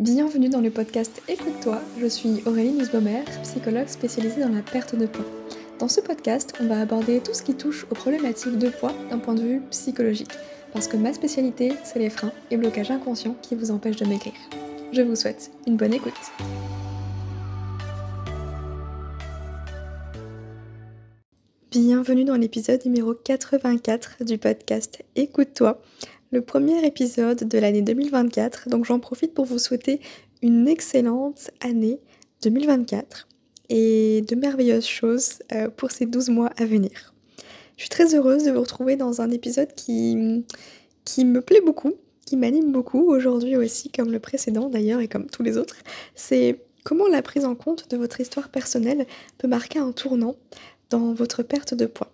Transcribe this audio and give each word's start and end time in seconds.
Bienvenue 0.00 0.48
dans 0.48 0.62
le 0.62 0.70
podcast 0.70 1.20
Écoute-toi, 1.28 1.78
je 2.00 2.06
suis 2.06 2.42
Aurélie 2.46 2.72
Nussbaumer, 2.72 3.22
psychologue 3.42 3.86
spécialisée 3.86 4.40
dans 4.40 4.48
la 4.48 4.62
perte 4.62 4.94
de 4.96 5.04
poids. 5.04 5.26
Dans 5.78 5.88
ce 5.88 6.00
podcast, 6.00 6.54
on 6.58 6.68
va 6.68 6.80
aborder 6.80 7.20
tout 7.20 7.34
ce 7.34 7.42
qui 7.42 7.54
touche 7.54 7.84
aux 7.90 7.94
problématiques 7.94 8.56
de 8.56 8.70
poids 8.70 8.94
d'un 9.10 9.18
point 9.18 9.34
de 9.34 9.42
vue 9.42 9.60
psychologique, 9.70 10.32
parce 10.72 10.88
que 10.88 10.96
ma 10.96 11.12
spécialité, 11.12 11.74
c'est 11.84 11.98
les 11.98 12.08
freins 12.08 12.32
et 12.50 12.56
blocages 12.56 12.90
inconscients 12.90 13.36
qui 13.42 13.54
vous 13.54 13.70
empêchent 13.70 13.98
de 13.98 14.06
maigrir. 14.06 14.32
Je 14.90 15.02
vous 15.02 15.16
souhaite 15.16 15.50
une 15.66 15.76
bonne 15.76 15.92
écoute. 15.92 16.14
Bienvenue 21.70 22.24
dans 22.24 22.36
l'épisode 22.36 22.82
numéro 22.86 23.12
84 23.12 24.24
du 24.24 24.38
podcast 24.38 25.04
Écoute-toi 25.14 25.82
le 26.30 26.42
premier 26.42 26.84
épisode 26.86 27.48
de 27.48 27.58
l'année 27.58 27.82
2024. 27.82 28.68
Donc 28.68 28.84
j'en 28.84 29.00
profite 29.00 29.34
pour 29.34 29.44
vous 29.44 29.58
souhaiter 29.58 30.00
une 30.42 30.68
excellente 30.68 31.50
année 31.60 32.00
2024 32.42 33.28
et 33.68 34.22
de 34.26 34.34
merveilleuses 34.34 34.86
choses 34.86 35.40
euh, 35.52 35.68
pour 35.68 35.90
ces 35.90 36.06
12 36.06 36.30
mois 36.30 36.50
à 36.56 36.64
venir. 36.64 37.14
Je 37.76 37.82
suis 37.82 37.90
très 37.90 38.14
heureuse 38.14 38.44
de 38.44 38.50
vous 38.50 38.60
retrouver 38.60 38.96
dans 38.96 39.20
un 39.20 39.30
épisode 39.30 39.72
qui, 39.74 40.44
qui 41.04 41.24
me 41.24 41.40
plaît 41.40 41.62
beaucoup, 41.62 41.94
qui 42.26 42.36
m'anime 42.36 42.72
beaucoup 42.72 43.10
aujourd'hui 43.10 43.56
aussi, 43.56 43.90
comme 43.90 44.12
le 44.12 44.20
précédent 44.20 44.68
d'ailleurs 44.68 45.00
et 45.00 45.08
comme 45.08 45.26
tous 45.26 45.42
les 45.42 45.56
autres. 45.56 45.76
C'est 46.14 46.60
comment 46.84 47.08
la 47.08 47.22
prise 47.22 47.44
en 47.44 47.54
compte 47.54 47.90
de 47.90 47.96
votre 47.96 48.20
histoire 48.20 48.50
personnelle 48.50 49.06
peut 49.38 49.48
marquer 49.48 49.78
un 49.78 49.92
tournant 49.92 50.36
dans 50.90 51.12
votre 51.12 51.42
perte 51.42 51.74
de 51.74 51.86
poids. 51.86 52.12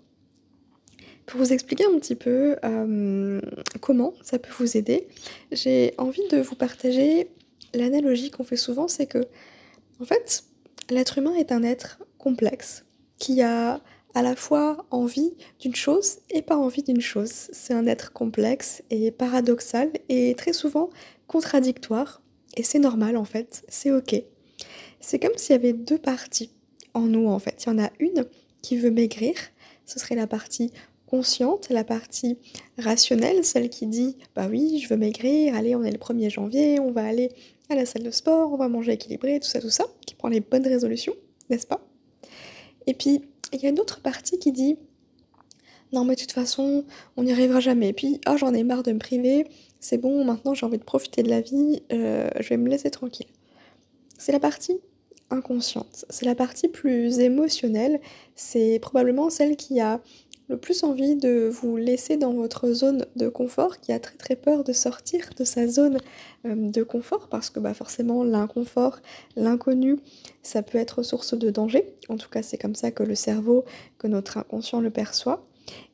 Pour 1.27 1.41
vous 1.41 1.53
expliquer 1.53 1.85
un 1.85 1.98
petit 1.98 2.15
peu 2.15 2.57
euh, 2.65 3.41
comment 3.80 4.15
ça 4.23 4.39
peut 4.39 4.53
vous 4.59 4.77
aider, 4.77 5.09
j'ai 5.51 5.93
envie 5.98 6.27
de 6.29 6.39
vous 6.39 6.55
partager 6.55 7.29
l'analogie 7.75 8.30
qu'on 8.30 8.45
fait 8.45 8.57
souvent, 8.57 8.87
c'est 8.87 9.07
que, 9.07 9.27
en 10.01 10.05
fait, 10.05 10.45
l'être 10.89 11.19
humain 11.19 11.34
est 11.34 11.53
un 11.53 11.62
être 11.62 11.98
complexe 12.19 12.84
qui 13.19 13.42
a 13.42 13.81
à 14.15 14.23
la 14.23 14.34
fois 14.34 14.87
envie 14.91 15.34
d'une 15.61 15.75
chose 15.75 16.19
et 16.31 16.42
pas 16.42 16.56
envie 16.56 16.83
d'une 16.83 17.00
chose. 17.00 17.31
C'est 17.53 17.75
un 17.75 17.87
être 17.87 18.12
complexe 18.12 18.83
et 18.91 19.11
paradoxal 19.11 19.91
et 20.09 20.34
très 20.37 20.53
souvent 20.53 20.91
contradictoire. 21.27 22.22
Et 22.56 22.62
c'est 22.62 22.78
normal 22.78 23.17
en 23.17 23.25
fait, 23.25 23.65
c'est 23.69 23.91
ok. 23.91 24.22
C'est 25.00 25.19
comme 25.19 25.37
s'il 25.37 25.55
y 25.55 25.59
avait 25.59 25.75
deux 25.75 25.98
parties 25.98 26.50
en 26.95 27.03
nous 27.03 27.28
en 27.28 27.39
fait. 27.39 27.65
Il 27.65 27.69
y 27.69 27.72
en 27.72 27.78
a 27.78 27.91
une 27.98 28.25
qui 28.62 28.78
veut 28.78 28.91
maigrir, 28.91 29.34
ce 29.84 29.98
serait 29.98 30.15
la 30.15 30.27
partie 30.27 30.72
consciente, 31.07 31.69
la 31.71 31.85
partie 31.85 32.39
rationnelle, 32.79 33.45
celle 33.45 33.71
qui 33.71 33.87
dit 33.87 34.17
bah 34.35 34.49
oui, 34.51 34.81
je 34.83 34.89
veux 34.89 34.97
maigrir, 34.97 35.55
allez, 35.55 35.75
on 35.75 35.83
est 35.85 35.93
le 35.93 35.99
1er 35.99 36.31
janvier, 36.31 36.81
on 36.81 36.91
va 36.91 37.05
aller 37.05 37.31
à 37.69 37.75
la 37.75 37.87
salle 37.87 38.03
de 38.03 38.11
sport, 38.11 38.53
on 38.53 38.57
va 38.57 38.69
manger 38.69 38.93
équilibré, 38.93 39.41
tout 39.41 39.49
ça, 39.49 39.61
tout 39.61 39.71
ça, 39.71 39.84
qui 40.07 40.15
prend 40.15 40.29
les 40.29 40.41
bonnes 40.41 40.67
résolutions, 40.67 41.15
n'est-ce 41.51 41.67
pas? 41.67 41.81
Et 42.87 42.95
puis, 42.95 43.23
il 43.53 43.61
y 43.61 43.67
a 43.67 43.69
une 43.69 43.81
autre 43.81 44.01
partie 44.01 44.39
qui 44.39 44.53
dit 44.53 44.77
non, 45.93 46.05
mais 46.05 46.17
de 46.17 46.21
toute 46.21 46.33
façon, 46.33 46.84
on 47.17 47.23
n'y 47.23 47.33
arrivera 47.33 47.61
jamais. 47.61 47.91
Et 47.91 47.93
puis, 47.93 48.21
oh, 48.29 48.37
j'en 48.37 48.53
ai 48.55 48.65
marre 48.65 48.83
de 48.83 48.93
me 48.93 48.99
priver, 48.99 49.47
c'est 49.81 49.99
bon, 49.99 50.25
maintenant 50.25 50.55
j'ai 50.55 50.67
envie 50.67 50.79
de 50.79 50.84
profiter 50.84 51.23
de 51.23 51.29
la 51.29 51.41
vie, 51.41 51.83
euh, 51.93 52.29
je 52.41 52.49
vais 52.49 52.57
me 52.57 52.69
laisser 52.69 52.91
tranquille. 52.91 53.29
C'est 54.19 54.33
la 54.33 54.41
partie 54.41 54.79
inconsciente, 55.31 56.05
c'est 56.09 56.25
la 56.25 56.34
partie 56.34 56.69
plus 56.69 57.19
émotionnelle, 57.19 58.01
c'est 58.34 58.79
probablement 58.81 59.31
celle 59.31 59.57
qui 59.57 59.81
a 59.81 60.01
le 60.48 60.56
plus 60.56 60.84
envie 60.84 61.16
de 61.16 61.48
vous 61.52 61.77
laisser 61.77 62.16
dans 62.16 62.33
votre 62.33 62.72
zone 62.72 63.06
de 63.16 63.28
confort, 63.28 63.80
qui 63.80 63.92
a 63.92 63.98
très 63.98 64.16
très 64.16 64.36
peur 64.36 64.64
de 64.64 64.72
sortir 64.72 65.30
de 65.36 65.44
sa 65.44 65.66
zone 65.66 65.98
euh, 66.44 66.55
de 66.55 66.83
confort, 66.83 67.28
parce 67.28 67.50
que 67.50 67.58
bah, 67.58 67.75
forcément 67.75 68.22
l'inconfort, 68.22 69.00
l'inconnu, 69.34 69.98
ça 70.42 70.62
peut 70.62 70.78
être 70.78 71.03
source 71.03 71.34
de 71.34 71.50
danger. 71.50 71.84
En 72.08 72.16
tout 72.16 72.28
cas, 72.28 72.42
c'est 72.42 72.58
comme 72.58 72.75
ça 72.75 72.91
que 72.91 73.03
le 73.03 73.14
cerveau, 73.14 73.64
que 73.98 74.06
notre 74.06 74.38
inconscient 74.38 74.80
le 74.80 74.91
perçoit. 74.91 75.47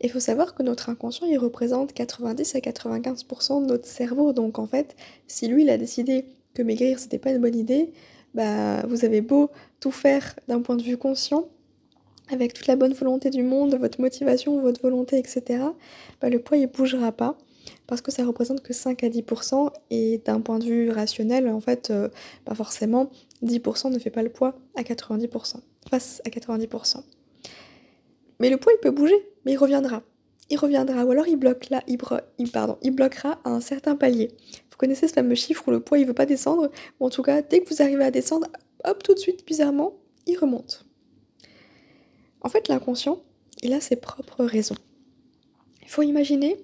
Il 0.03 0.11
faut 0.11 0.21
savoir 0.21 0.55
que 0.55 0.63
notre 0.63 0.91
inconscient, 0.91 1.27
il 1.27 1.39
représente 1.39 1.95
90 1.95 2.55
à 2.55 2.59
95% 2.59 3.63
de 3.63 3.67
notre 3.67 3.87
cerveau. 3.87 4.35
Donc 4.35 4.59
en 4.59 4.67
fait, 4.67 4.97
si 5.27 5.49
lui, 5.49 5.63
il 5.63 5.71
a 5.71 5.79
décidé 5.79 6.27
que 6.53 6.63
maigrir, 6.63 6.99
c'était 6.99 7.19
pas 7.19 7.31
une 7.31 7.41
bonne 7.41 7.57
idée, 7.57 7.93
bah, 8.35 8.83
vous 8.87 9.05
avez 9.05 9.21
beau 9.21 9.51
tout 9.81 9.91
faire 9.91 10.39
d'un 10.49 10.61
point 10.61 10.77
de 10.77 10.83
vue 10.83 10.97
conscient, 10.97 11.49
avec 12.33 12.55
toute 12.55 12.67
la 12.67 12.77
bonne 12.77 12.93
volonté 12.93 13.31
du 13.31 13.43
monde, 13.43 13.75
votre 13.77 14.01
motivation, 14.01 14.61
votre 14.61 14.81
volonté, 14.81 15.19
etc., 15.19 15.65
bah, 16.21 16.29
le 16.29 16.39
poids 16.39 16.57
il 16.57 16.67
bougera 16.67 17.13
pas 17.13 17.37
parce 17.87 18.01
que 18.01 18.11
ça 18.11 18.25
représente 18.25 18.63
que 18.63 18.73
5 18.73 19.05
à 19.05 19.09
10% 19.09 19.71
et 19.91 20.19
d'un 20.25 20.41
point 20.41 20.59
de 20.59 20.65
vue 20.65 20.91
rationnel, 20.91 21.49
en 21.49 21.61
fait, 21.61 21.91
euh, 21.91 22.09
pas 22.45 22.55
forcément, 22.55 23.11
10% 23.45 23.93
ne 23.93 23.99
fait 23.99 24.11
pas 24.11 24.23
le 24.23 24.31
poids 24.31 24.55
à 24.77 24.83
90%, 24.83 25.57
face 25.91 26.23
à 26.27 26.31
90%. 26.31 27.03
Mais 28.41 28.51
le 28.51 28.57
poids 28.57 28.73
il 28.75 28.81
peut 28.81 28.91
bouger, 28.91 29.15
mais 29.45 29.53
il 29.53 29.57
reviendra. 29.57 30.03
Il 30.51 30.59
reviendra, 30.59 31.05
ou 31.05 31.11
alors 31.13 31.29
il 31.29 31.37
bloque 31.37 31.71
là, 31.71 31.83
il, 31.87 31.99
il 32.83 32.91
bloquera 32.91 33.41
à 33.45 33.51
un 33.51 33.61
certain 33.61 33.95
palier. 33.95 34.29
Vous 34.71 34.77
connaissez 34.77 35.07
ce 35.07 35.13
fameux 35.13 35.35
chiffre 35.35 35.67
où 35.69 35.71
le 35.71 35.81
poids 35.81 35.99
il 35.99 36.07
veut 36.07 36.15
pas 36.15 36.27
descendre, 36.27 36.71
ou 36.99 37.07
en 37.07 37.11
tout 37.11 37.23
cas, 37.23 37.43
dès 37.43 37.61
que 37.61 37.69
vous 37.73 37.83
arrivez 37.83 38.05
à 38.05 38.11
descendre, 38.11 38.49
hop, 38.85 39.03
tout 39.03 39.15
de 39.15 39.19
suite, 39.19 39.47
bizarrement, 39.47 39.95
il 40.27 40.37
remonte. 40.37 40.85
En 42.43 42.49
fait, 42.49 42.69
l'inconscient, 42.69 43.23
il 43.63 43.73
a 43.73 43.81
ses 43.81 43.97
propres 43.97 44.45
raisons. 44.45 44.77
Il 45.83 45.89
faut 45.89 46.03
imaginer 46.03 46.57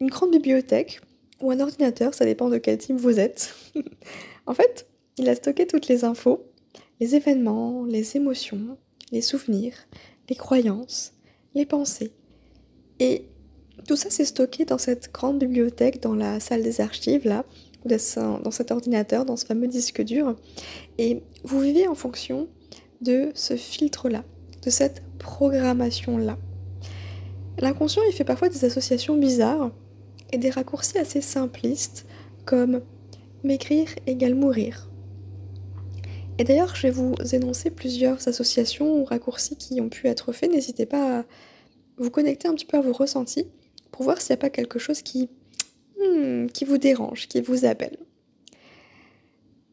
une 0.00 0.08
grande 0.08 0.30
bibliothèque 0.30 1.00
ou 1.40 1.50
un 1.50 1.60
ordinateur, 1.60 2.14
ça 2.14 2.24
dépend 2.24 2.48
de 2.48 2.58
quel 2.58 2.78
type 2.78 2.96
vous 2.96 3.18
êtes. 3.18 3.54
en 4.46 4.54
fait, 4.54 4.86
il 5.18 5.28
a 5.28 5.34
stocké 5.34 5.66
toutes 5.66 5.88
les 5.88 6.04
infos, 6.04 6.44
les 7.00 7.14
événements, 7.14 7.84
les 7.84 8.16
émotions, 8.16 8.78
les 9.10 9.20
souvenirs, 9.20 9.74
les 10.28 10.36
croyances, 10.36 11.12
les 11.54 11.66
pensées. 11.66 12.12
Et 13.00 13.26
tout 13.86 13.96
ça, 13.96 14.10
c'est 14.10 14.24
stocké 14.24 14.64
dans 14.64 14.78
cette 14.78 15.12
grande 15.12 15.38
bibliothèque, 15.38 16.00
dans 16.00 16.14
la 16.14 16.40
salle 16.40 16.62
des 16.62 16.80
archives, 16.80 17.26
là, 17.26 17.44
dans 17.84 18.50
cet 18.50 18.70
ordinateur, 18.70 19.24
dans 19.24 19.36
ce 19.36 19.44
fameux 19.44 19.66
disque 19.66 20.02
dur. 20.02 20.36
Et 20.98 21.22
vous 21.42 21.60
vivez 21.60 21.88
en 21.88 21.94
fonction 21.94 22.48
de 23.00 23.32
ce 23.34 23.56
filtre-là, 23.56 24.24
de 24.62 24.70
cette 24.70 25.02
programmation-là. 25.18 26.38
L'inconscient, 27.58 28.02
il 28.08 28.12
fait 28.12 28.24
parfois 28.24 28.48
des 28.48 28.64
associations 28.64 29.16
bizarres 29.16 29.70
et 30.32 30.38
des 30.38 30.50
raccourcis 30.50 30.98
assez 30.98 31.20
simplistes 31.20 32.06
comme 32.44 32.80
m'écrire 33.44 33.88
égale 34.06 34.34
mourir. 34.34 34.88
Et 36.38 36.44
d'ailleurs, 36.44 36.74
je 36.74 36.86
vais 36.86 36.90
vous 36.90 37.14
énoncer 37.32 37.70
plusieurs 37.70 38.26
associations 38.26 39.00
ou 39.00 39.04
raccourcis 39.04 39.56
qui 39.56 39.80
ont 39.80 39.88
pu 39.88 40.08
être 40.08 40.32
faits. 40.32 40.50
N'hésitez 40.50 40.86
pas 40.86 41.20
à 41.20 41.24
vous 41.98 42.10
connecter 42.10 42.48
un 42.48 42.54
petit 42.54 42.64
peu 42.64 42.78
à 42.78 42.80
vos 42.80 42.92
ressentis 42.92 43.46
pour 43.90 44.04
voir 44.04 44.20
s'il 44.20 44.32
n'y 44.32 44.38
a 44.38 44.40
pas 44.40 44.50
quelque 44.50 44.78
chose 44.78 45.02
qui, 45.02 45.28
hmm, 46.00 46.46
qui 46.46 46.64
vous 46.64 46.78
dérange, 46.78 47.28
qui 47.28 47.40
vous 47.40 47.64
appelle. 47.64 47.98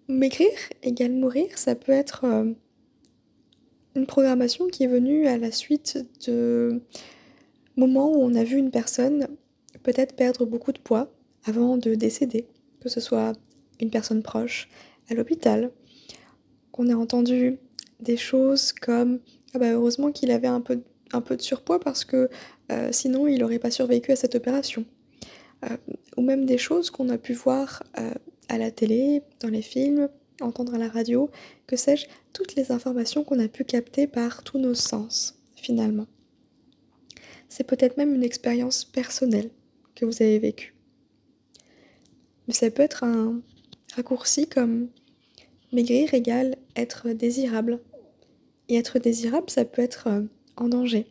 M'écrire 0.09 0.57
égale 0.83 1.13
mourir, 1.13 1.57
ça 1.57 1.75
peut 1.75 1.91
être 1.91 2.25
euh, 2.25 2.51
programmation 4.05 4.67
qui 4.67 4.83
est 4.83 4.87
venue 4.87 5.27
à 5.27 5.37
la 5.37 5.51
suite 5.51 6.05
de 6.27 6.81
moments 7.75 8.11
où 8.11 8.21
on 8.21 8.35
a 8.35 8.43
vu 8.43 8.57
une 8.57 8.71
personne 8.71 9.27
peut-être 9.83 10.15
perdre 10.15 10.45
beaucoup 10.45 10.71
de 10.71 10.79
poids 10.79 11.11
avant 11.45 11.77
de 11.77 11.95
décéder, 11.95 12.47
que 12.81 12.89
ce 12.89 12.99
soit 12.99 13.33
une 13.79 13.89
personne 13.89 14.21
proche 14.21 14.69
à 15.09 15.13
l'hôpital, 15.13 15.71
qu'on 16.71 16.89
a 16.89 16.95
entendu 16.95 17.57
des 17.99 18.17
choses 18.17 18.73
comme 18.73 19.19
ah 19.53 19.59
bah 19.59 19.71
heureusement 19.71 20.11
qu'il 20.11 20.31
avait 20.31 20.47
un 20.47 20.61
peu, 20.61 20.81
un 21.11 21.21
peu 21.21 21.35
de 21.35 21.41
surpoids 21.41 21.79
parce 21.79 22.05
que 22.05 22.29
euh, 22.71 22.89
sinon 22.91 23.27
il 23.27 23.39
n'aurait 23.39 23.59
pas 23.59 23.71
survécu 23.71 24.11
à 24.11 24.15
cette 24.15 24.35
opération. 24.35 24.85
Euh, 25.65 25.77
ou 26.15 26.21
même 26.21 26.45
des 26.45 26.57
choses 26.57 26.89
qu'on 26.89 27.09
a 27.09 27.17
pu 27.17 27.33
voir 27.33 27.83
euh, 27.97 28.13
à 28.47 28.57
la 28.57 28.71
télé, 28.71 29.21
dans 29.41 29.49
les 29.49 29.61
films, 29.61 30.09
entendre 30.41 30.75
à 30.75 30.77
la 30.77 30.89
radio, 30.89 31.29
que 31.67 31.75
sais-je, 31.75 32.07
toutes 32.33 32.55
les 32.55 32.71
informations 32.71 33.23
qu'on 33.23 33.39
a 33.39 33.47
pu 33.47 33.63
capter 33.63 34.07
par 34.07 34.43
tous 34.43 34.57
nos 34.57 34.73
sens, 34.73 35.39
finalement. 35.55 36.07
C'est 37.47 37.63
peut-être 37.63 37.97
même 37.97 38.13
une 38.13 38.23
expérience 38.23 38.85
personnelle 38.85 39.49
que 39.95 40.05
vous 40.05 40.21
avez 40.21 40.39
vécue. 40.39 40.75
Mais 42.47 42.53
ça 42.53 42.69
peut 42.69 42.83
être 42.83 43.03
un 43.03 43.41
raccourci 43.95 44.47
comme 44.47 44.89
maigrir 45.71 46.13
égale 46.13 46.55
être 46.75 47.09
désirable. 47.09 47.79
Et 48.67 48.75
être 48.75 48.99
désirable, 48.99 49.49
ça 49.49 49.65
peut 49.65 49.81
être 49.81 50.07
euh, 50.07 50.21
en 50.55 50.69
danger. 50.69 51.07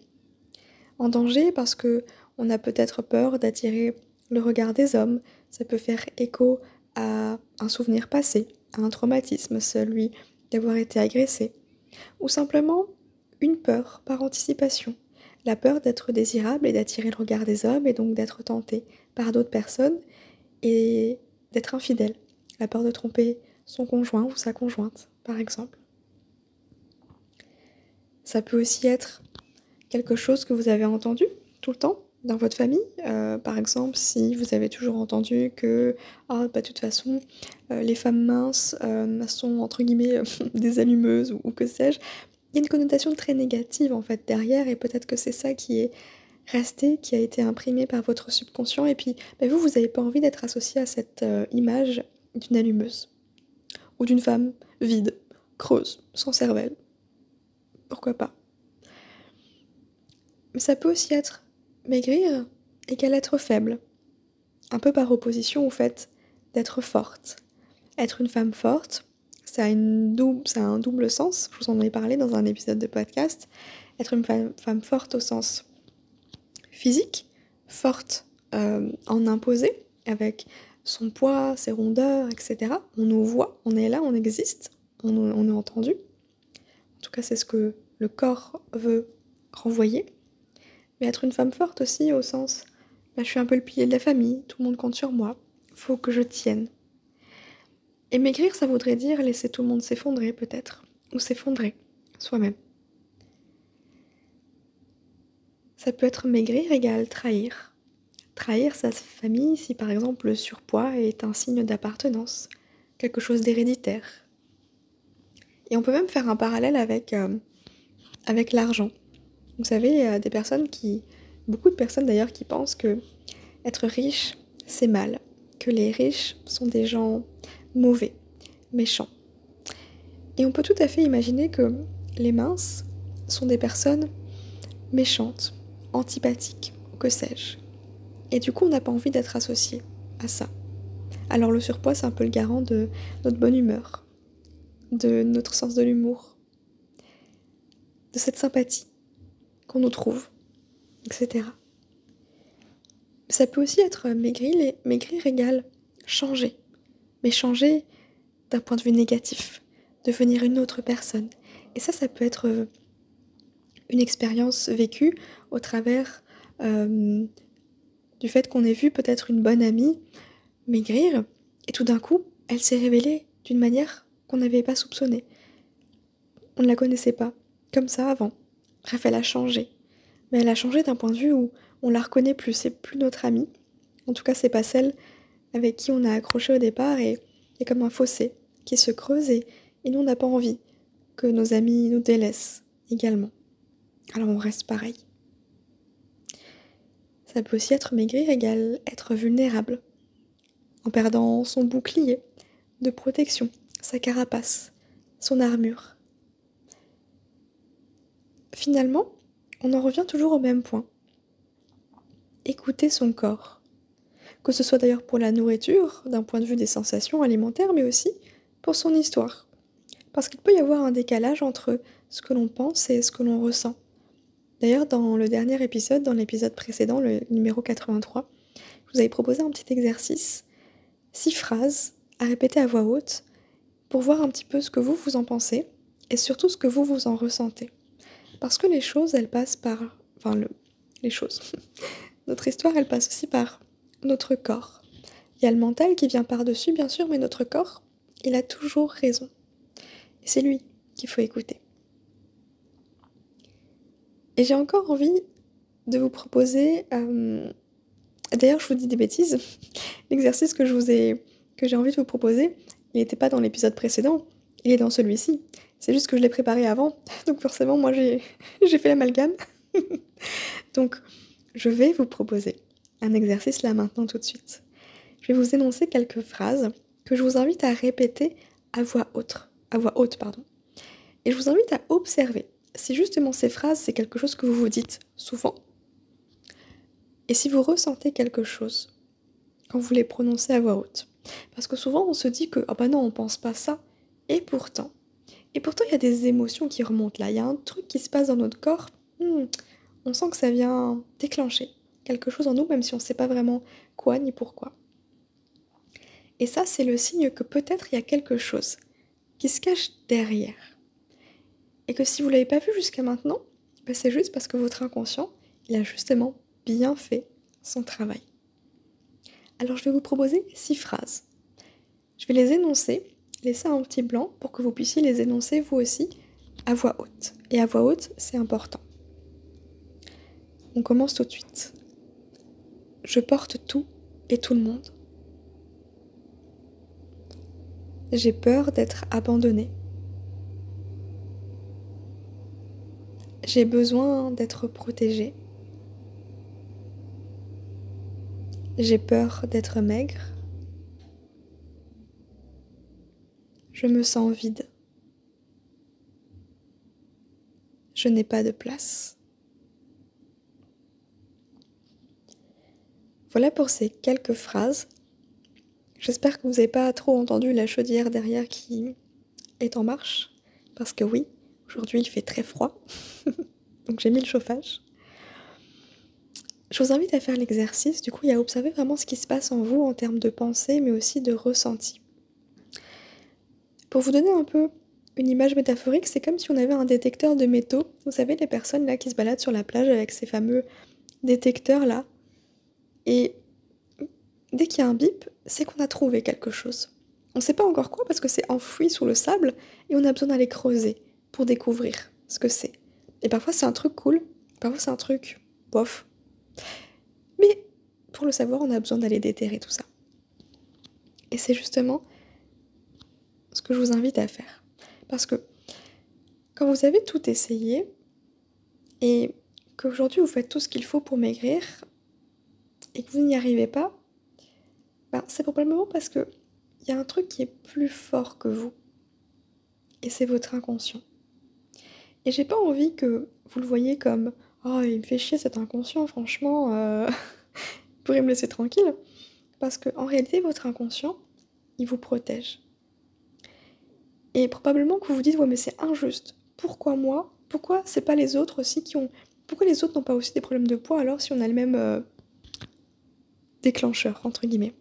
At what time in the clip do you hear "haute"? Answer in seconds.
232.82-233.22, 279.14-279.48, 279.96-280.18, 290.76-291.08, 326.98-327.34, 327.82-328.10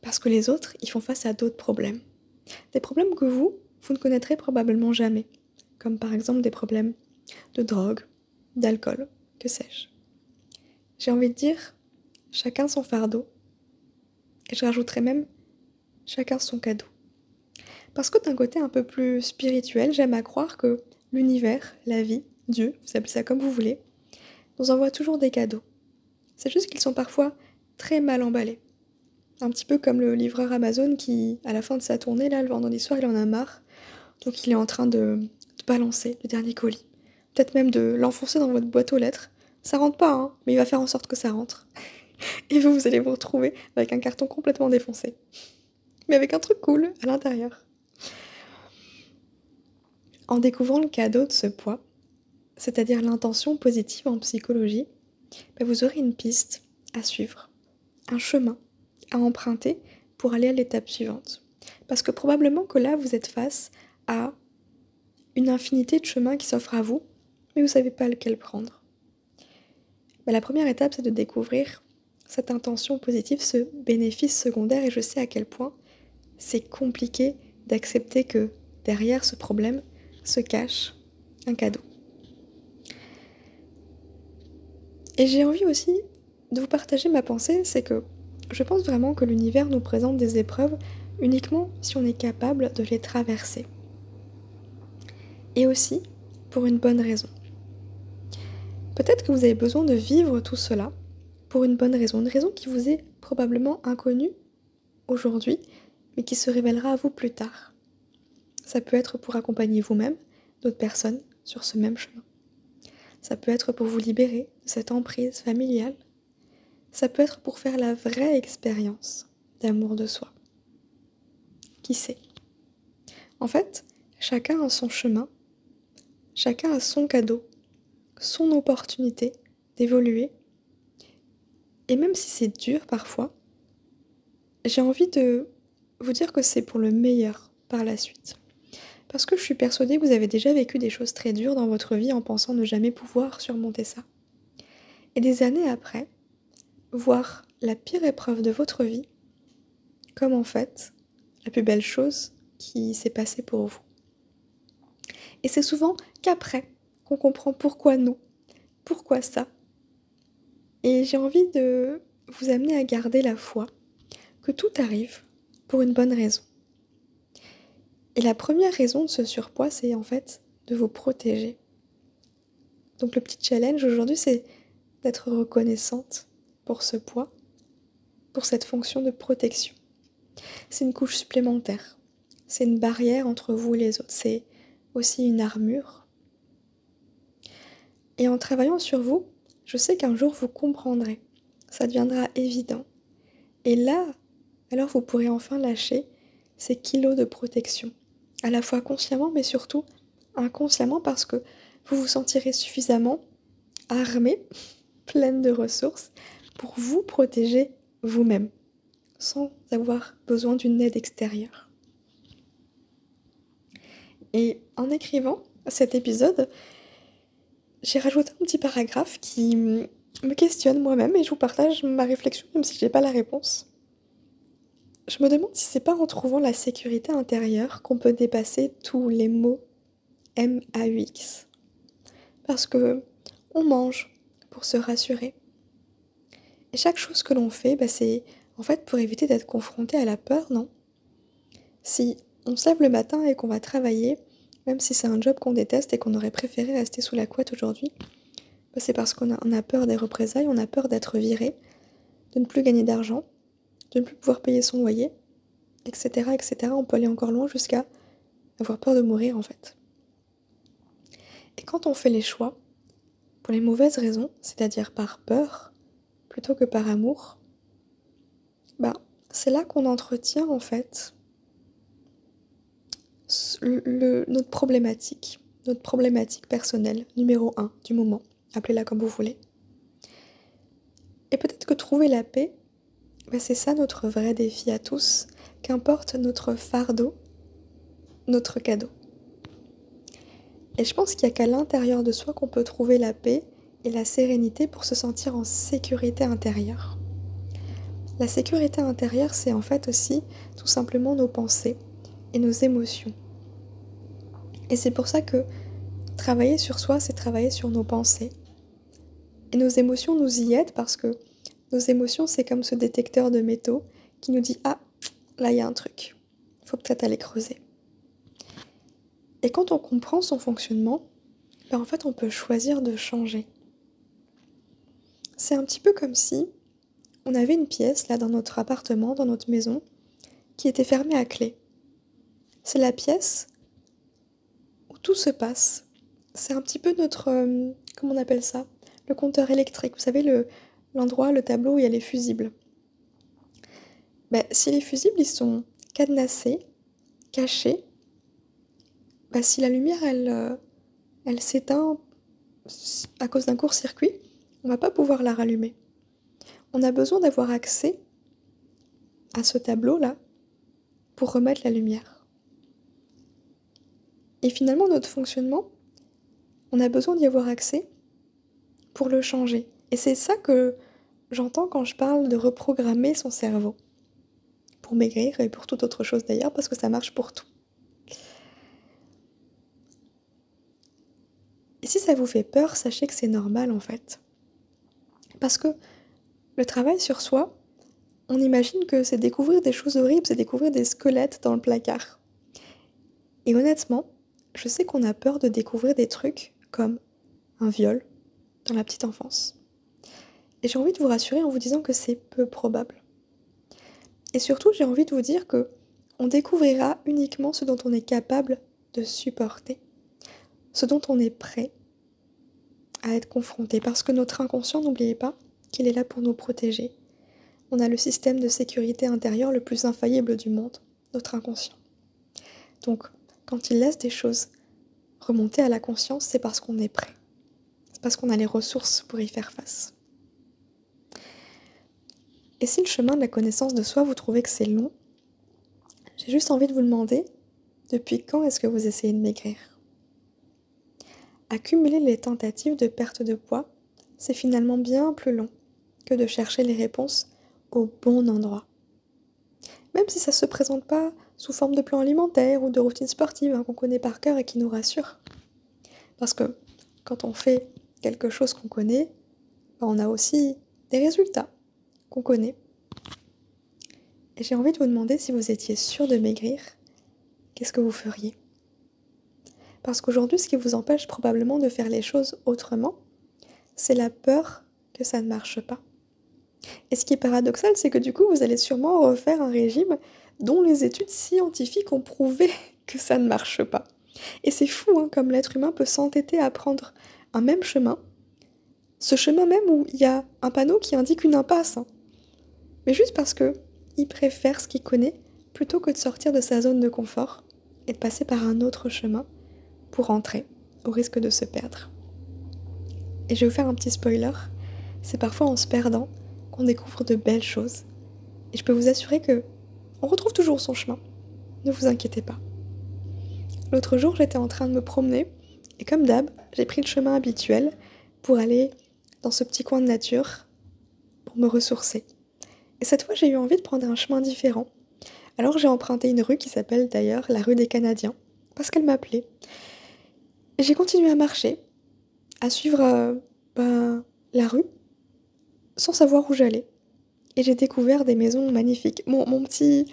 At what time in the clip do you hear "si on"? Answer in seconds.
91.80-92.04, 241.84-242.56, 326.14-327.34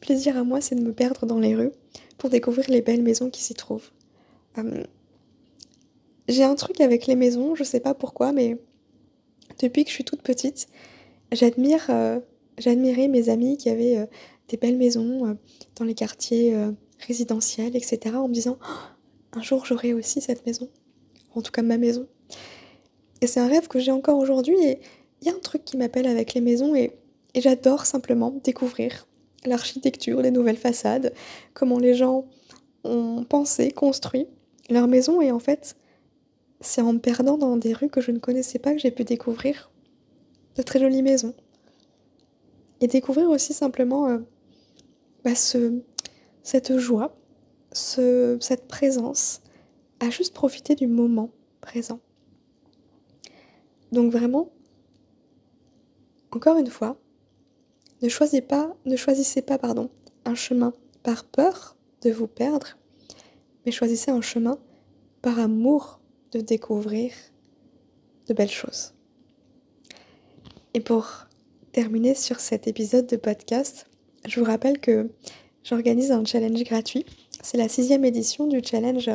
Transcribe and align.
plaisir 0.00 0.38
à 0.38 0.42
moi, 0.42 0.62
c'est 0.62 0.74
de 0.74 0.80
me 0.80 0.94
perdre 0.94 1.26
dans 1.26 1.38
les 1.38 1.54
rues 1.54 1.72
pour 2.16 2.30
découvrir 2.30 2.64
les 2.70 2.80
belles 2.80 3.02
maisons 3.02 3.28
qui 3.28 3.42
s'y 3.42 3.52
trouvent. 3.52 3.90
Hum, 4.56 4.84
j'ai 6.28 6.44
un 6.44 6.54
truc 6.54 6.80
avec 6.80 7.06
les 7.06 7.14
maisons, 7.14 7.54
je 7.54 7.62
sais 7.62 7.80
pas 7.80 7.92
pourquoi, 7.92 8.32
mais 8.32 8.56
depuis 9.60 9.84
que 9.84 9.90
je 9.90 9.96
suis 9.96 10.04
toute 10.04 10.22
petite, 10.22 10.66
j'admire, 11.32 11.86
euh, 11.88 12.20
j'admirais 12.58 13.08
mes 13.08 13.28
amis 13.28 13.56
qui 13.56 13.70
avaient 13.70 13.98
euh, 13.98 14.06
des 14.48 14.56
belles 14.56 14.76
maisons 14.76 15.26
euh, 15.26 15.34
dans 15.76 15.84
les 15.84 15.94
quartiers 15.94 16.54
résidentiels, 17.06 17.74
etc. 17.74 18.16
en 18.16 18.28
me 18.28 18.34
disant 18.34 18.58
oh, 18.62 19.38
un 19.38 19.42
jour 19.42 19.64
j'aurai 19.64 19.94
aussi 19.94 20.20
cette 20.20 20.46
maison, 20.46 20.68
en 21.34 21.42
tout 21.42 21.50
cas 21.50 21.62
ma 21.62 21.78
maison. 21.78 22.06
Et 23.20 23.26
c'est 23.26 23.40
un 23.40 23.48
rêve 23.48 23.68
que 23.68 23.78
j'ai 23.78 23.92
encore 23.92 24.18
aujourd'hui 24.18 24.56
et 24.62 24.80
il 25.20 25.28
y 25.28 25.30
a 25.30 25.34
un 25.34 25.38
truc 25.38 25.64
qui 25.64 25.76
m'appelle 25.76 26.06
avec 26.06 26.34
les 26.34 26.40
maisons 26.40 26.74
et, 26.74 26.92
j'adore 27.34 27.86
simplement 27.86 28.30
découvrir 28.44 29.06
l'architecture, 29.46 30.20
les 30.20 30.30
nouvelles 30.30 30.58
façades, 30.58 31.14
comment 31.54 31.78
les 31.78 31.94
gens 31.94 32.26
ont 32.84 33.24
pensé, 33.26 33.70
construit 33.70 34.26
leur 34.68 34.86
maison 34.86 35.22
et 35.22 35.32
en 35.32 35.38
fait, 35.38 35.76
c'est 36.60 36.82
en 36.82 36.92
me 36.92 36.98
perdant 36.98 37.38
dans 37.38 37.56
des 37.56 37.72
rues 37.72 37.88
que 37.88 38.02
je 38.02 38.10
ne 38.10 38.18
connaissais 38.18 38.58
pas 38.58 38.72
que 38.72 38.78
j'ai 38.78 38.90
pu 38.90 39.04
découvrir 39.04 39.71
de 40.56 40.62
très 40.62 40.78
jolies 40.78 41.02
maisons. 41.02 41.34
Et 42.80 42.86
découvrir 42.86 43.30
aussi 43.30 43.52
simplement 43.54 44.08
euh, 44.08 44.18
bah, 45.24 45.34
ce, 45.34 45.80
cette 46.42 46.78
joie, 46.78 47.16
ce, 47.72 48.36
cette 48.40 48.66
présence, 48.66 49.40
à 50.00 50.10
juste 50.10 50.34
profiter 50.34 50.74
du 50.74 50.86
moment 50.86 51.30
présent. 51.60 52.00
Donc 53.92 54.10
vraiment, 54.10 54.50
encore 56.32 56.56
une 56.56 56.70
fois, 56.70 56.96
ne 58.00 58.08
choisissez 58.08 58.40
pas, 58.40 58.74
ne 58.84 58.96
choisissez 58.96 59.42
pas 59.42 59.58
pardon, 59.58 59.90
un 60.24 60.34
chemin 60.34 60.72
par 61.02 61.24
peur 61.24 61.76
de 62.02 62.10
vous 62.10 62.26
perdre, 62.26 62.78
mais 63.64 63.72
choisissez 63.72 64.10
un 64.10 64.22
chemin 64.22 64.58
par 65.20 65.38
amour 65.38 66.00
de 66.32 66.40
découvrir 66.40 67.12
de 68.26 68.34
belles 68.34 68.50
choses. 68.50 68.94
Et 70.74 70.80
pour 70.80 71.26
terminer 71.72 72.14
sur 72.14 72.40
cet 72.40 72.66
épisode 72.66 73.06
de 73.06 73.16
podcast, 73.16 73.86
je 74.26 74.40
vous 74.40 74.46
rappelle 74.46 74.78
que 74.78 75.10
j'organise 75.64 76.12
un 76.12 76.24
challenge 76.24 76.64
gratuit. 76.64 77.04
C'est 77.42 77.58
la 77.58 77.68
sixième 77.68 78.06
édition 78.06 78.46
du 78.46 78.62
challenge 78.64 79.10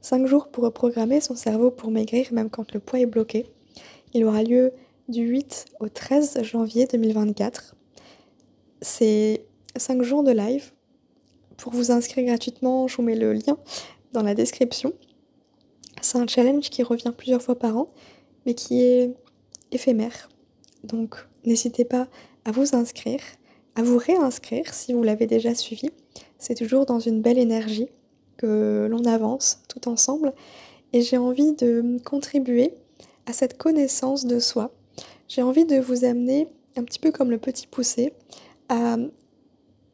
5 0.00 0.26
jours 0.26 0.48
pour 0.48 0.62
reprogrammer 0.62 1.20
son 1.20 1.34
cerveau 1.34 1.72
pour 1.72 1.90
maigrir 1.90 2.32
même 2.32 2.50
quand 2.50 2.72
le 2.72 2.78
poids 2.78 3.00
est 3.00 3.06
bloqué. 3.06 3.46
Il 4.14 4.24
aura 4.24 4.44
lieu 4.44 4.72
du 5.08 5.22
8 5.22 5.66
au 5.80 5.88
13 5.88 6.42
janvier 6.42 6.86
2024. 6.86 7.74
C'est 8.80 9.44
5 9.74 10.02
jours 10.02 10.22
de 10.22 10.30
live. 10.30 10.70
Pour 11.56 11.72
vous 11.72 11.90
inscrire 11.90 12.24
gratuitement, 12.26 12.86
je 12.86 12.96
vous 12.96 13.02
mets 13.02 13.16
le 13.16 13.32
lien 13.32 13.58
dans 14.12 14.22
la 14.22 14.34
description. 14.34 14.92
C'est 16.00 16.18
un 16.18 16.28
challenge 16.28 16.70
qui 16.70 16.84
revient 16.84 17.12
plusieurs 17.16 17.42
fois 17.42 17.58
par 17.58 17.76
an, 17.76 17.90
mais 18.46 18.54
qui 18.54 18.82
est 18.82 19.14
éphémère. 19.72 20.28
Donc 20.84 21.16
n'hésitez 21.44 21.84
pas 21.84 22.08
à 22.44 22.50
vous 22.50 22.74
inscrire, 22.74 23.20
à 23.74 23.82
vous 23.82 23.98
réinscrire 23.98 24.74
si 24.74 24.92
vous 24.92 25.02
l'avez 25.02 25.26
déjà 25.26 25.54
suivi. 25.54 25.90
C'est 26.38 26.56
toujours 26.56 26.86
dans 26.86 26.98
une 26.98 27.22
belle 27.22 27.38
énergie 27.38 27.88
que 28.36 28.88
l'on 28.90 29.04
avance 29.04 29.62
tout 29.68 29.88
ensemble. 29.88 30.32
Et 30.92 31.00
j'ai 31.02 31.16
envie 31.16 31.52
de 31.52 31.98
contribuer 32.04 32.74
à 33.26 33.32
cette 33.32 33.56
connaissance 33.56 34.26
de 34.26 34.38
soi. 34.38 34.72
J'ai 35.28 35.42
envie 35.42 35.64
de 35.64 35.78
vous 35.78 36.04
amener, 36.04 36.48
un 36.76 36.84
petit 36.84 36.98
peu 36.98 37.12
comme 37.12 37.30
le 37.30 37.38
petit 37.38 37.66
poussé, 37.66 38.12
à 38.68 38.96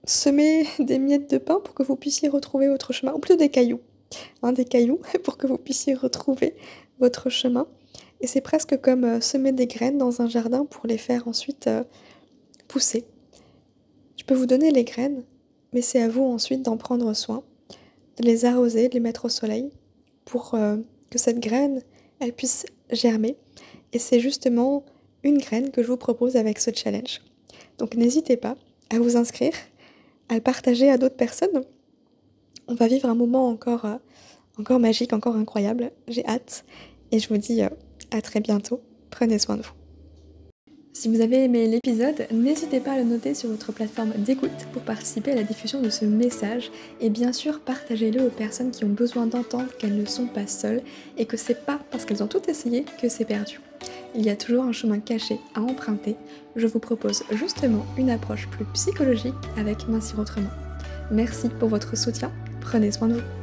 semer 0.04 0.66
des 0.78 0.98
miettes 0.98 1.30
de 1.30 1.38
pain 1.38 1.60
pour 1.60 1.74
que 1.74 1.82
vous 1.82 1.96
puissiez 1.96 2.28
retrouver 2.28 2.68
votre 2.68 2.92
chemin, 2.92 3.12
ou 3.12 3.18
plutôt 3.18 3.36
des 3.36 3.50
cailloux, 3.50 3.80
hein, 4.42 4.52
des 4.52 4.64
cailloux 4.64 5.00
pour 5.22 5.36
que 5.36 5.46
vous 5.46 5.58
puissiez 5.58 5.94
retrouver 5.94 6.54
votre 6.98 7.30
chemin. 7.30 7.66
Et 8.20 8.26
c'est 8.26 8.40
presque 8.40 8.80
comme 8.80 9.04
euh, 9.04 9.20
semer 9.20 9.52
des 9.52 9.66
graines 9.66 9.98
dans 9.98 10.22
un 10.22 10.28
jardin 10.28 10.64
pour 10.64 10.86
les 10.86 10.98
faire 10.98 11.28
ensuite 11.28 11.66
euh, 11.66 11.84
pousser. 12.66 13.04
Je 14.16 14.24
peux 14.24 14.34
vous 14.34 14.46
donner 14.46 14.70
les 14.70 14.84
graines, 14.84 15.24
mais 15.72 15.82
c'est 15.82 16.02
à 16.02 16.08
vous 16.08 16.24
ensuite 16.24 16.62
d'en 16.62 16.76
prendre 16.76 17.12
soin, 17.14 17.44
de 18.16 18.24
les 18.24 18.44
arroser, 18.44 18.88
de 18.88 18.94
les 18.94 19.00
mettre 19.00 19.26
au 19.26 19.28
soleil, 19.28 19.70
pour 20.24 20.54
euh, 20.54 20.76
que 21.10 21.18
cette 21.18 21.38
graine, 21.38 21.82
elle 22.18 22.32
puisse 22.32 22.66
germer. 22.90 23.36
Et 23.92 23.98
c'est 23.98 24.20
justement 24.20 24.84
une 25.22 25.38
graine 25.38 25.70
que 25.70 25.82
je 25.82 25.88
vous 25.88 25.96
propose 25.96 26.36
avec 26.36 26.58
ce 26.58 26.70
challenge. 26.74 27.20
Donc 27.78 27.94
n'hésitez 27.94 28.36
pas 28.36 28.56
à 28.90 28.98
vous 28.98 29.16
inscrire, 29.16 29.54
à 30.28 30.34
le 30.34 30.40
partager 30.40 30.90
à 30.90 30.98
d'autres 30.98 31.16
personnes. 31.16 31.62
On 32.66 32.74
va 32.74 32.88
vivre 32.88 33.08
un 33.08 33.14
moment 33.14 33.48
encore, 33.48 33.86
encore 34.58 34.80
magique, 34.80 35.12
encore 35.12 35.36
incroyable. 35.36 35.92
J'ai 36.08 36.26
hâte. 36.26 36.64
Et 37.12 37.18
je 37.18 37.28
vous 37.28 37.38
dis 37.38 37.62
à 38.10 38.20
très 38.22 38.40
bientôt. 38.40 38.82
Prenez 39.10 39.38
soin 39.38 39.56
de 39.56 39.62
vous. 39.62 39.72
Si 40.92 41.08
vous 41.08 41.20
avez 41.20 41.44
aimé 41.44 41.68
l'épisode, 41.68 42.26
n'hésitez 42.32 42.80
pas 42.80 42.92
à 42.92 42.98
le 42.98 43.04
noter 43.04 43.32
sur 43.32 43.50
votre 43.50 43.70
plateforme 43.70 44.10
d'écoute 44.18 44.50
pour 44.72 44.82
participer 44.82 45.30
à 45.30 45.36
la 45.36 45.44
diffusion 45.44 45.80
de 45.80 45.90
ce 45.90 46.04
message 46.04 46.72
et 47.00 47.08
bien 47.08 47.32
sûr 47.32 47.60
partagez-le 47.60 48.20
aux 48.26 48.30
personnes 48.30 48.72
qui 48.72 48.84
ont 48.84 48.88
besoin 48.88 49.26
d'entendre 49.26 49.68
qu'elles 49.78 49.96
ne 49.96 50.06
sont 50.06 50.26
pas 50.26 50.48
seules 50.48 50.82
et 51.16 51.24
que 51.24 51.36
c'est 51.36 51.64
pas 51.64 51.78
parce 51.92 52.04
qu'elles 52.04 52.22
ont 52.24 52.26
tout 52.26 52.42
essayé 52.50 52.84
que 53.00 53.08
c'est 53.08 53.26
perdu. 53.26 53.60
Il 54.16 54.22
y 54.22 54.30
a 54.30 54.34
toujours 54.34 54.64
un 54.64 54.72
chemin 54.72 54.98
caché 54.98 55.38
à 55.54 55.60
emprunter. 55.60 56.16
Je 56.56 56.66
vous 56.66 56.80
propose 56.80 57.22
justement 57.30 57.86
une 57.96 58.10
approche 58.10 58.48
plus 58.48 58.64
psychologique 58.74 59.34
avec 59.56 59.86
Mincir 59.86 60.18
autrement. 60.18 60.50
Merci 61.12 61.48
pour 61.60 61.68
votre 61.68 61.96
soutien. 61.96 62.32
Prenez 62.60 62.90
soin 62.90 63.06
de 63.06 63.14
vous. 63.14 63.37